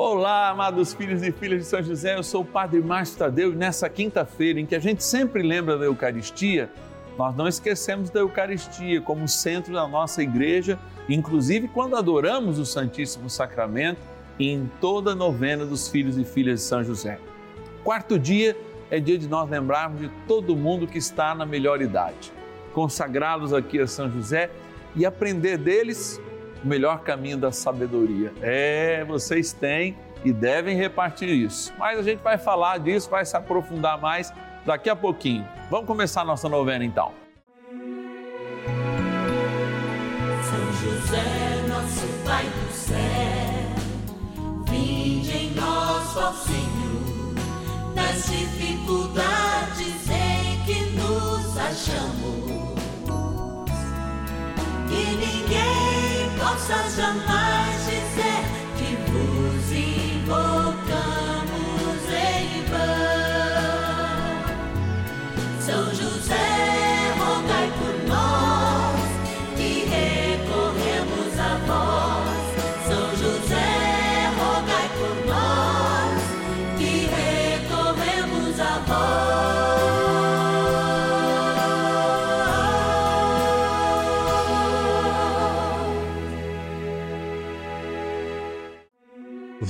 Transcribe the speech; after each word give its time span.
Olá, 0.00 0.50
amados 0.50 0.94
filhos 0.94 1.24
e 1.24 1.32
filhas 1.32 1.62
de 1.62 1.66
São 1.66 1.82
José, 1.82 2.16
eu 2.16 2.22
sou 2.22 2.42
o 2.42 2.44
Padre 2.44 2.80
Márcio 2.80 3.18
Tadeu 3.18 3.52
e 3.52 3.56
nessa 3.56 3.88
quinta-feira, 3.88 4.60
em 4.60 4.64
que 4.64 4.76
a 4.76 4.78
gente 4.78 5.02
sempre 5.02 5.42
lembra 5.42 5.76
da 5.76 5.86
Eucaristia, 5.86 6.70
nós 7.18 7.34
não 7.34 7.48
esquecemos 7.48 8.08
da 8.08 8.20
Eucaristia 8.20 9.00
como 9.00 9.26
centro 9.26 9.72
da 9.72 9.88
nossa 9.88 10.22
igreja, 10.22 10.78
inclusive 11.08 11.66
quando 11.66 11.96
adoramos 11.96 12.60
o 12.60 12.64
Santíssimo 12.64 13.28
Sacramento 13.28 13.98
em 14.38 14.70
toda 14.80 15.10
a 15.10 15.14
novena 15.16 15.66
dos 15.66 15.88
filhos 15.88 16.16
e 16.16 16.24
filhas 16.24 16.60
de 16.60 16.66
São 16.66 16.84
José. 16.84 17.18
Quarto 17.82 18.20
dia 18.20 18.56
é 18.92 19.00
dia 19.00 19.18
de 19.18 19.26
nós 19.26 19.50
lembrarmos 19.50 20.00
de 20.00 20.08
todo 20.28 20.54
mundo 20.54 20.86
que 20.86 20.98
está 20.98 21.34
na 21.34 21.44
melhor 21.44 21.82
idade, 21.82 22.32
consagrá-los 22.72 23.52
aqui 23.52 23.80
a 23.80 23.86
São 23.88 24.08
José 24.08 24.48
e 24.94 25.04
aprender 25.04 25.58
deles 25.58 26.20
o 26.62 26.66
melhor 26.66 27.00
caminho 27.00 27.36
da 27.36 27.52
sabedoria. 27.52 28.32
É, 28.40 29.04
vocês 29.04 29.52
têm 29.52 29.96
e 30.24 30.32
devem 30.32 30.76
repartir 30.76 31.28
isso. 31.28 31.72
Mas 31.78 31.98
a 31.98 32.02
gente 32.02 32.20
vai 32.20 32.38
falar 32.38 32.78
disso, 32.78 33.08
vai 33.08 33.24
se 33.24 33.36
aprofundar 33.36 34.00
mais 34.00 34.32
daqui 34.64 34.90
a 34.90 34.96
pouquinho. 34.96 35.46
Vamos 35.70 35.86
começar 35.86 36.22
a 36.22 36.24
nossa 36.24 36.48
novena 36.48 36.84
então. 36.84 37.12
São 40.42 40.72
José, 40.72 41.66
nosso 41.68 42.06
Pai 42.24 42.44
do 42.44 42.72
céu, 42.72 42.96
vinde 44.68 45.36
em 45.36 45.54
nós, 45.54 46.16
ó 46.16 46.32
Senhor, 46.32 47.34
nas 47.94 48.30
dificuldades 48.30 50.10
em 50.10 50.64
que 50.64 50.90
nos 50.96 51.56
achamos. 51.56 52.47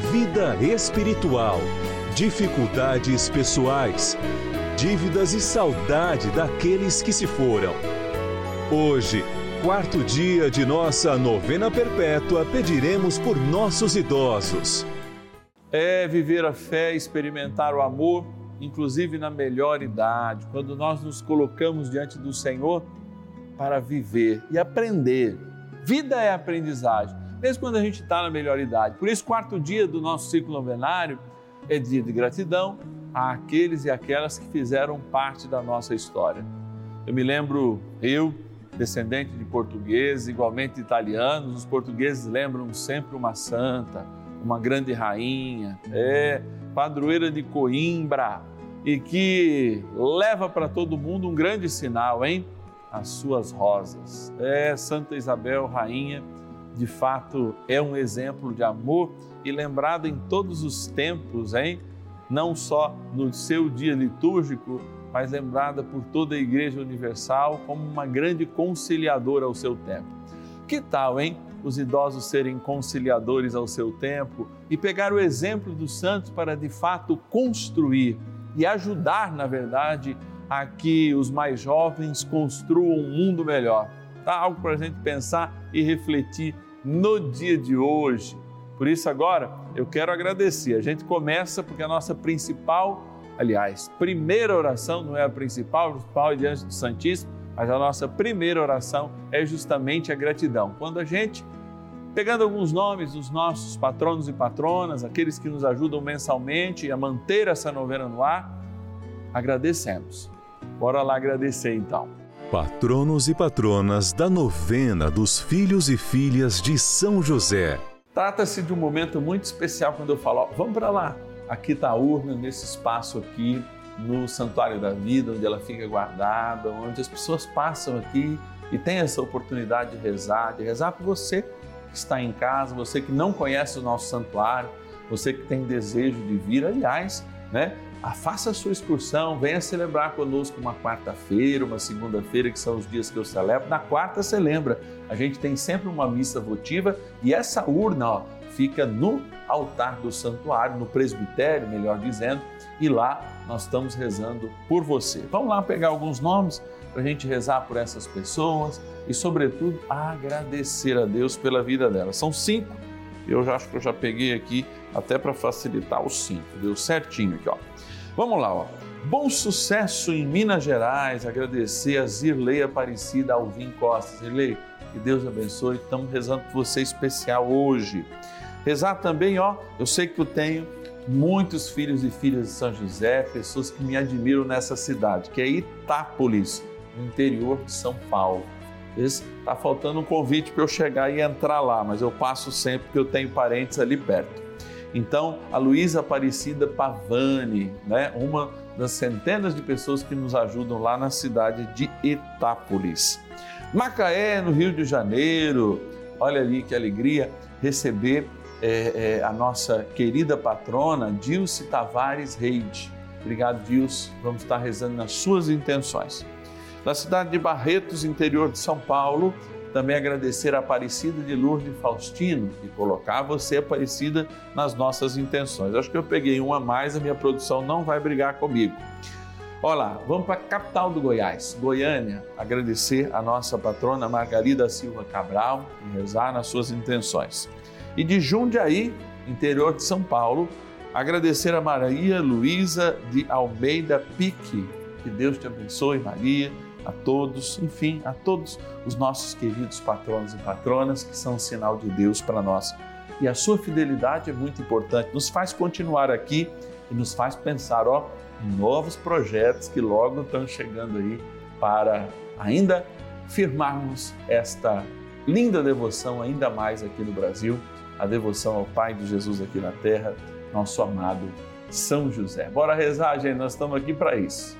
vida 0.00 0.56
espiritual, 0.56 1.60
dificuldades 2.16 3.28
pessoais, 3.28 4.16
dívidas 4.76 5.34
e 5.34 5.40
saudade 5.40 6.28
daqueles 6.30 7.02
que 7.02 7.12
se 7.12 7.26
foram. 7.26 7.74
Hoje, 8.72 9.22
quarto 9.62 10.02
dia 10.02 10.50
de 10.50 10.64
nossa 10.64 11.16
novena 11.16 11.70
perpétua, 11.70 12.46
pediremos 12.46 13.18
por 13.18 13.36
nossos 13.36 13.94
idosos. 13.94 14.86
É 15.70 16.08
viver 16.08 16.44
a 16.46 16.52
fé, 16.54 16.94
experimentar 16.94 17.74
o 17.74 17.82
amor, 17.82 18.24
inclusive 18.58 19.18
na 19.18 19.30
melhor 19.30 19.82
idade, 19.82 20.46
quando 20.50 20.74
nós 20.74 21.02
nos 21.02 21.20
colocamos 21.20 21.90
diante 21.90 22.18
do 22.18 22.32
Senhor 22.32 22.82
para 23.56 23.78
viver 23.78 24.42
e 24.50 24.58
aprender. 24.58 25.38
Vida 25.84 26.20
é 26.20 26.32
aprendizagem, 26.32 27.19
mesmo 27.40 27.60
quando 27.60 27.76
a 27.76 27.82
gente 27.82 28.02
está 28.02 28.22
na 28.22 28.30
melhor 28.30 28.58
idade. 28.58 28.96
Por 28.96 29.08
isso, 29.08 29.24
quarto 29.24 29.58
dia 29.58 29.86
do 29.86 30.00
nosso 30.00 30.30
ciclo 30.30 30.52
novenário 30.52 31.18
é 31.68 31.78
dia 31.78 32.02
de 32.02 32.12
gratidão 32.12 32.78
àqueles 33.14 33.84
e 33.84 33.90
aquelas 33.90 34.38
que 34.38 34.46
fizeram 34.48 35.00
parte 35.10 35.48
da 35.48 35.62
nossa 35.62 35.94
história. 35.94 36.44
Eu 37.06 37.14
me 37.14 37.22
lembro, 37.22 37.80
eu, 38.02 38.34
descendente 38.76 39.32
de 39.32 39.44
portugueses, 39.44 40.28
igualmente 40.28 40.80
italianos, 40.80 41.56
os 41.56 41.64
portugueses 41.64 42.26
lembram 42.26 42.72
sempre 42.72 43.16
uma 43.16 43.34
santa, 43.34 44.06
uma 44.42 44.58
grande 44.58 44.92
rainha, 44.92 45.78
é, 45.90 46.42
padroeira 46.74 47.30
de 47.30 47.42
Coimbra, 47.42 48.42
e 48.84 48.98
que 48.98 49.84
leva 49.94 50.48
para 50.48 50.68
todo 50.68 50.96
mundo 50.96 51.28
um 51.28 51.34
grande 51.34 51.68
sinal, 51.68 52.24
hein? 52.24 52.46
As 52.90 53.08
suas 53.08 53.52
rosas. 53.52 54.32
É, 54.38 54.74
Santa 54.76 55.14
Isabel, 55.14 55.66
rainha, 55.66 56.22
de 56.76 56.86
fato 56.86 57.54
é 57.68 57.80
um 57.80 57.96
exemplo 57.96 58.52
de 58.52 58.62
amor 58.62 59.12
e 59.44 59.50
lembrado 59.50 60.06
em 60.06 60.16
todos 60.28 60.62
os 60.62 60.86
tempos, 60.86 61.54
hein? 61.54 61.80
Não 62.28 62.54
só 62.54 62.94
no 63.12 63.32
seu 63.32 63.68
dia 63.68 63.94
litúrgico, 63.94 64.80
mas 65.12 65.32
lembrada 65.32 65.82
por 65.82 66.02
toda 66.12 66.36
a 66.36 66.38
Igreja 66.38 66.80
Universal 66.80 67.60
como 67.66 67.84
uma 67.84 68.06
grande 68.06 68.46
conciliadora 68.46 69.44
ao 69.44 69.54
seu 69.54 69.74
tempo. 69.74 70.06
Que 70.68 70.80
tal, 70.80 71.20
hein? 71.20 71.36
Os 71.64 71.78
idosos 71.78 72.26
serem 72.26 72.58
conciliadores 72.58 73.54
ao 73.54 73.66
seu 73.66 73.92
tempo 73.92 74.46
e 74.70 74.76
pegar 74.76 75.12
o 75.12 75.18
exemplo 75.18 75.74
dos 75.74 75.98
santos 75.98 76.30
para 76.30 76.54
de 76.54 76.68
fato 76.68 77.16
construir 77.28 78.16
e 78.56 78.64
ajudar, 78.64 79.32
na 79.32 79.46
verdade, 79.46 80.16
a 80.48 80.66
que 80.66 81.14
os 81.14 81.30
mais 81.30 81.60
jovens 81.60 82.24
construam 82.24 82.98
um 82.98 83.10
mundo 83.10 83.44
melhor. 83.44 83.88
Tá? 84.24 84.36
Algo 84.36 84.60
para 84.60 84.72
a 84.72 84.76
gente 84.76 84.96
pensar 85.00 85.59
e 85.72 85.82
refletir 85.82 86.54
no 86.84 87.30
dia 87.30 87.56
de 87.56 87.76
hoje. 87.76 88.36
Por 88.76 88.88
isso, 88.88 89.08
agora 89.10 89.50
eu 89.74 89.84
quero 89.86 90.10
agradecer. 90.10 90.74
A 90.74 90.80
gente 90.80 91.04
começa 91.04 91.62
porque 91.62 91.82
a 91.82 91.88
nossa 91.88 92.14
principal, 92.14 93.04
aliás, 93.38 93.90
primeira 93.98 94.56
oração 94.56 95.02
não 95.02 95.16
é 95.16 95.22
a 95.22 95.28
principal, 95.28 95.90
a 95.90 95.92
principal 95.92 96.32
é 96.32 96.36
diante 96.36 96.64
do 96.64 96.72
Santíssimo, 96.72 97.30
mas 97.54 97.68
a 97.68 97.78
nossa 97.78 98.08
primeira 98.08 98.60
oração 98.60 99.10
é 99.30 99.44
justamente 99.44 100.10
a 100.10 100.14
gratidão. 100.14 100.74
Quando 100.78 100.98
a 100.98 101.04
gente, 101.04 101.44
pegando 102.14 102.42
alguns 102.42 102.72
nomes 102.72 103.12
dos 103.12 103.30
nossos 103.30 103.76
patronos 103.76 104.28
e 104.28 104.32
patronas, 104.32 105.04
aqueles 105.04 105.38
que 105.38 105.48
nos 105.48 105.64
ajudam 105.64 106.00
mensalmente 106.00 106.90
a 106.90 106.96
manter 106.96 107.48
essa 107.48 107.70
novena 107.70 108.08
no 108.08 108.22
ar, 108.22 108.50
agradecemos. 109.34 110.30
Bora 110.78 111.02
lá 111.02 111.16
agradecer 111.16 111.74
então. 111.74 112.19
Patronos 112.50 113.28
e 113.28 113.34
patronas 113.34 114.12
da 114.12 114.28
novena 114.28 115.08
dos 115.08 115.38
filhos 115.38 115.88
e 115.88 115.96
filhas 115.96 116.60
de 116.60 116.76
São 116.76 117.22
José. 117.22 117.78
Trata-se 118.12 118.60
de 118.60 118.72
um 118.72 118.76
momento 118.76 119.20
muito 119.20 119.44
especial 119.44 119.92
quando 119.92 120.10
eu 120.10 120.18
falo, 120.18 120.40
ó, 120.40 120.46
vamos 120.56 120.74
para 120.74 120.90
lá. 120.90 121.16
Aqui 121.48 121.72
está 121.72 121.90
a 121.90 121.94
urna, 121.94 122.34
nesse 122.34 122.64
espaço 122.64 123.18
aqui, 123.18 123.64
no 124.00 124.26
Santuário 124.26 124.80
da 124.80 124.90
Vida, 124.90 125.30
onde 125.30 125.46
ela 125.46 125.60
fica 125.60 125.86
guardada, 125.86 126.68
onde 126.70 127.00
as 127.00 127.06
pessoas 127.06 127.46
passam 127.46 127.98
aqui 127.98 128.36
e 128.72 128.78
tem 128.78 128.98
essa 128.98 129.22
oportunidade 129.22 129.96
de 129.96 129.98
rezar, 129.98 130.56
de 130.56 130.64
rezar 130.64 130.90
por 130.90 131.04
você 131.04 131.42
que 131.42 131.96
está 131.96 132.20
em 132.20 132.32
casa, 132.32 132.74
você 132.74 133.00
que 133.00 133.12
não 133.12 133.32
conhece 133.32 133.78
o 133.78 133.82
nosso 133.82 134.08
santuário, 134.08 134.68
você 135.08 135.32
que 135.32 135.46
tem 135.46 135.62
desejo 135.62 136.18
de 136.26 136.36
vir, 136.36 136.66
aliás, 136.66 137.24
né? 137.52 137.76
Faça 138.08 138.50
a 138.50 138.54
sua 138.54 138.72
excursão, 138.72 139.38
venha 139.38 139.60
celebrar 139.60 140.12
conosco 140.12 140.60
uma 140.60 140.74
quarta-feira, 140.74 141.64
uma 141.64 141.78
segunda-feira, 141.78 142.50
que 142.50 142.58
são 142.58 142.76
os 142.76 142.90
dias 142.90 143.10
que 143.10 143.16
eu 143.16 143.24
celebro. 143.24 143.68
Na 143.68 143.78
quarta 143.78 144.22
você 144.22 144.38
lembra, 144.38 144.80
a 145.08 145.14
gente 145.14 145.38
tem 145.38 145.54
sempre 145.56 145.88
uma 145.88 146.08
missa 146.10 146.40
votiva 146.40 146.96
e 147.22 147.32
essa 147.34 147.68
urna 147.68 148.08
ó, 148.08 148.22
fica 148.50 148.86
no 148.86 149.22
altar 149.48 149.96
do 149.96 150.10
santuário, 150.12 150.78
no 150.78 150.86
presbitério, 150.86 151.68
melhor 151.68 151.98
dizendo, 151.98 152.40
e 152.80 152.88
lá 152.88 153.44
nós 153.46 153.62
estamos 153.62 153.94
rezando 153.94 154.50
por 154.68 154.82
você. 154.82 155.20
Vamos 155.30 155.48
lá 155.48 155.60
pegar 155.62 155.88
alguns 155.88 156.20
nomes 156.20 156.62
para 156.92 157.02
a 157.02 157.04
gente 157.04 157.26
rezar 157.26 157.62
por 157.62 157.76
essas 157.76 158.06
pessoas 158.06 158.80
e, 159.06 159.14
sobretudo, 159.14 159.80
agradecer 159.88 160.96
a 160.96 161.04
Deus 161.04 161.36
pela 161.36 161.62
vida 161.62 161.90
delas. 161.90 162.16
São 162.16 162.32
cinco, 162.32 162.74
eu 163.28 163.44
já 163.44 163.56
acho 163.56 163.68
que 163.68 163.76
eu 163.76 163.80
já 163.80 163.92
peguei 163.92 164.32
aqui 164.32 164.64
até 164.94 165.18
para 165.18 165.32
facilitar 165.32 166.04
os 166.04 166.24
cinco, 166.24 166.58
deu 166.60 166.74
certinho 166.76 167.36
aqui, 167.36 167.48
ó. 167.48 167.56
Vamos 168.16 168.40
lá, 168.40 168.52
ó. 168.52 168.66
Bom 169.04 169.30
sucesso 169.30 170.12
em 170.12 170.26
Minas 170.26 170.62
Gerais. 170.62 171.24
Agradecer 171.24 171.96
a 171.96 172.06
Zirlei 172.06 172.62
Aparecida 172.62 173.32
Alvim 173.34 173.70
Costa. 173.78 174.18
Zirlei, 174.18 174.58
que 174.92 174.98
Deus 174.98 175.26
abençoe. 175.26 175.76
Estamos 175.76 176.12
rezando 176.12 176.42
por 176.44 176.64
você 176.64 176.82
especial 176.82 177.50
hoje. 177.50 178.04
Rezar 178.64 178.96
também, 178.96 179.38
ó, 179.38 179.56
eu 179.78 179.86
sei 179.86 180.06
que 180.06 180.20
eu 180.20 180.26
tenho 180.26 180.66
muitos 181.08 181.70
filhos 181.70 182.04
e 182.04 182.10
filhas 182.10 182.48
de 182.48 182.52
São 182.52 182.74
José, 182.74 183.22
pessoas 183.22 183.70
que 183.70 183.82
me 183.82 183.96
admiram 183.96 184.44
nessa 184.44 184.76
cidade, 184.76 185.30
que 185.30 185.40
é 185.40 185.46
Itápolis, 185.46 186.62
no 186.96 187.06
interior 187.06 187.58
de 187.64 187.72
São 187.72 187.94
Paulo. 188.10 188.44
Está 188.98 189.56
faltando 189.56 190.00
um 190.00 190.04
convite 190.04 190.52
para 190.52 190.64
eu 190.64 190.68
chegar 190.68 191.10
e 191.10 191.22
entrar 191.22 191.60
lá, 191.60 191.82
mas 191.82 192.02
eu 192.02 192.10
passo 192.10 192.52
sempre 192.52 192.86
porque 192.88 192.98
eu 192.98 193.04
tenho 193.04 193.30
parentes 193.30 193.78
ali 193.78 193.96
perto. 193.96 194.49
Então, 194.94 195.38
a 195.52 195.58
Luísa 195.58 196.00
Aparecida 196.00 196.66
Pavani, 196.66 197.72
né, 197.86 198.12
uma 198.16 198.50
das 198.76 198.92
centenas 198.92 199.54
de 199.54 199.62
pessoas 199.62 200.02
que 200.02 200.14
nos 200.14 200.34
ajudam 200.34 200.80
lá 200.80 200.96
na 200.96 201.10
cidade 201.10 201.68
de 201.74 201.90
Itápolis. 202.02 203.20
Macaé, 203.72 204.40
no 204.40 204.50
Rio 204.50 204.72
de 204.72 204.84
Janeiro, 204.84 205.80
olha 206.18 206.40
ali 206.40 206.62
que 206.62 206.74
alegria 206.74 207.30
receber 207.62 208.26
é, 208.60 209.18
é, 209.20 209.24
a 209.24 209.32
nossa 209.32 209.86
querida 209.94 210.36
patrona 210.36 211.10
Dilce 211.12 211.64
Tavares 211.64 212.34
Reide. 212.34 212.90
Obrigado, 213.20 213.62
Dilce. 213.64 214.10
Vamos 214.22 214.42
estar 214.42 214.58
rezando 214.58 214.96
nas 214.96 215.12
suas 215.12 215.48
intenções. 215.48 216.26
Na 216.84 216.94
cidade 216.94 217.30
de 217.30 217.38
Barretos, 217.38 218.04
interior 218.04 218.50
de 218.50 218.58
São 218.58 218.78
Paulo, 218.78 219.34
também 219.72 219.96
agradecer 219.96 220.54
a 220.54 220.58
Aparecida 220.58 221.22
de 221.22 221.34
Lourdes 221.34 221.74
Faustino 221.80 222.50
e 222.62 222.68
colocar 222.68 223.22
você, 223.22 223.58
Aparecida, 223.58 224.26
nas 224.54 224.74
nossas 224.74 225.16
intenções. 225.16 225.74
Acho 225.74 225.90
que 225.90 225.96
eu 225.96 226.02
peguei 226.02 226.40
uma 226.40 226.56
a 226.56 226.60
mais, 226.60 226.96
a 226.96 227.00
minha 227.00 227.14
produção 227.14 227.62
não 227.62 227.84
vai 227.84 228.00
brigar 228.00 228.34
comigo. 228.38 228.74
Olá, 229.62 230.00
vamos 230.08 230.26
para 230.26 230.34
a 230.34 230.44
capital 230.44 230.90
do 230.90 231.00
Goiás, 231.00 231.56
Goiânia, 231.60 232.24
agradecer 232.38 233.14
a 233.14 233.20
nossa 233.20 233.58
patrona 233.58 234.08
Margarida 234.08 234.68
Silva 234.70 235.04
Cabral 235.04 235.66
e 235.86 235.98
rezar 235.98 236.32
nas 236.32 236.46
suas 236.46 236.70
intenções. 236.70 237.48
E 237.96 238.02
de 238.02 238.20
Jundiaí, 238.20 238.94
interior 239.28 239.74
de 239.74 239.82
São 239.82 240.02
Paulo, 240.02 240.48
agradecer 240.94 241.54
a 241.54 241.60
Maria 241.60 242.20
Luísa 242.22 242.96
de 243.10 243.26
Almeida 243.28 244.02
Pique. 244.16 244.66
Que 245.02 245.10
Deus 245.10 245.36
te 245.36 245.46
abençoe, 245.46 245.98
Maria 245.98 246.50
a 246.84 246.92
todos, 246.92 247.58
enfim, 247.62 248.00
a 248.04 248.12
todos 248.12 248.58
os 248.86 248.94
nossos 248.96 249.34
queridos 249.34 249.80
patronos 249.80 250.34
e 250.34 250.38
patronas 250.38 251.02
que 251.02 251.16
são 251.16 251.34
um 251.34 251.38
sinal 251.38 251.76
de 251.76 251.88
Deus 251.90 252.20
para 252.20 252.42
nós. 252.42 252.74
E 253.20 253.28
a 253.28 253.34
sua 253.34 253.58
fidelidade 253.58 254.30
é 254.30 254.32
muito 254.32 254.62
importante, 254.62 255.12
nos 255.12 255.28
faz 255.28 255.52
continuar 255.52 256.10
aqui 256.10 256.48
e 256.90 256.94
nos 256.94 257.14
faz 257.14 257.36
pensar, 257.36 257.86
ó, 257.86 258.08
em 258.42 258.56
novos 258.56 258.96
projetos 258.96 259.68
que 259.68 259.80
logo 259.80 260.22
estão 260.22 260.46
chegando 260.46 260.98
aí 260.98 261.20
para 261.58 262.08
ainda 262.38 262.84
firmarmos 263.28 264.14
esta 264.26 264.82
linda 265.26 265.62
devoção 265.62 266.22
ainda 266.22 266.50
mais 266.50 266.82
aqui 266.82 267.02
no 267.02 267.12
Brasil, 267.12 267.58
a 267.98 268.06
devoção 268.06 268.56
ao 268.56 268.64
Pai 268.64 268.94
de 268.94 269.06
Jesus 269.06 269.40
aqui 269.40 269.58
na 269.58 269.72
terra, 269.72 270.14
nosso 270.52 270.82
amado 270.82 271.30
São 271.68 272.10
José. 272.10 272.48
Bora 272.48 272.74
rezar, 272.74 273.18
gente, 273.18 273.36
nós 273.36 273.52
estamos 273.52 273.76
aqui 273.76 273.92
para 273.92 274.16
isso. 274.16 274.59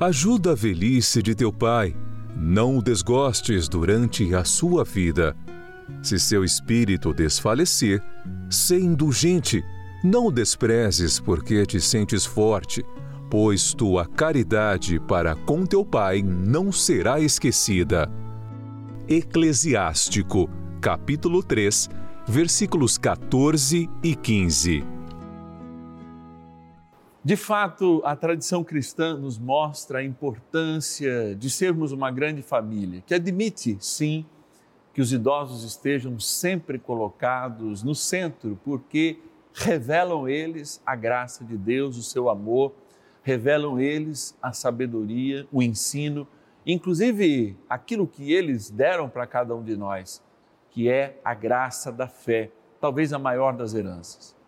Ajuda 0.00 0.52
a 0.52 0.54
velhice 0.54 1.22
de 1.22 1.34
teu 1.34 1.52
pai, 1.52 1.94
não 2.34 2.78
o 2.78 2.82
desgostes 2.82 3.68
durante 3.68 4.34
a 4.34 4.44
sua 4.44 4.82
vida. 4.82 5.36
Se 6.02 6.18
seu 6.18 6.42
espírito 6.42 7.12
desfalecer, 7.12 8.02
sê 8.48 8.80
indulgente, 8.80 9.62
não 10.02 10.28
o 10.28 10.32
desprezes 10.32 11.20
porque 11.20 11.66
te 11.66 11.78
sentes 11.78 12.24
forte, 12.24 12.82
pois 13.30 13.74
tua 13.74 14.06
caridade 14.06 14.98
para 15.00 15.34
com 15.34 15.66
teu 15.66 15.84
pai 15.84 16.22
não 16.22 16.72
será 16.72 17.20
esquecida. 17.20 18.10
Eclesiástico, 19.06 20.48
capítulo 20.80 21.42
3, 21.42 21.90
versículos 22.26 22.96
14 22.96 23.86
e 24.02 24.16
15. 24.16 24.82
De 27.22 27.36
fato, 27.36 28.00
a 28.02 28.16
tradição 28.16 28.64
cristã 28.64 29.14
nos 29.14 29.38
mostra 29.38 29.98
a 29.98 30.02
importância 30.02 31.34
de 31.34 31.50
sermos 31.50 31.92
uma 31.92 32.10
grande 32.10 32.40
família, 32.40 33.02
que 33.06 33.12
admite, 33.12 33.76
sim, 33.78 34.24
que 34.94 35.02
os 35.02 35.12
idosos 35.12 35.62
estejam 35.62 36.18
sempre 36.18 36.78
colocados 36.78 37.82
no 37.82 37.94
centro, 37.94 38.58
porque 38.64 39.18
revelam 39.52 40.26
eles 40.26 40.80
a 40.86 40.96
graça 40.96 41.44
de 41.44 41.58
Deus, 41.58 41.98
o 41.98 42.02
seu 42.02 42.30
amor, 42.30 42.72
revelam 43.22 43.78
eles 43.78 44.34
a 44.40 44.54
sabedoria, 44.54 45.46
o 45.52 45.62
ensino, 45.62 46.26
inclusive 46.64 47.54
aquilo 47.68 48.06
que 48.06 48.32
eles 48.32 48.70
deram 48.70 49.10
para 49.10 49.26
cada 49.26 49.54
um 49.54 49.62
de 49.62 49.76
nós, 49.76 50.22
que 50.70 50.88
é 50.88 51.20
a 51.22 51.34
graça 51.34 51.92
da 51.92 52.08
fé, 52.08 52.50
talvez 52.80 53.12
a 53.12 53.18
maior 53.18 53.54
das 53.54 53.74
heranças. 53.74 54.39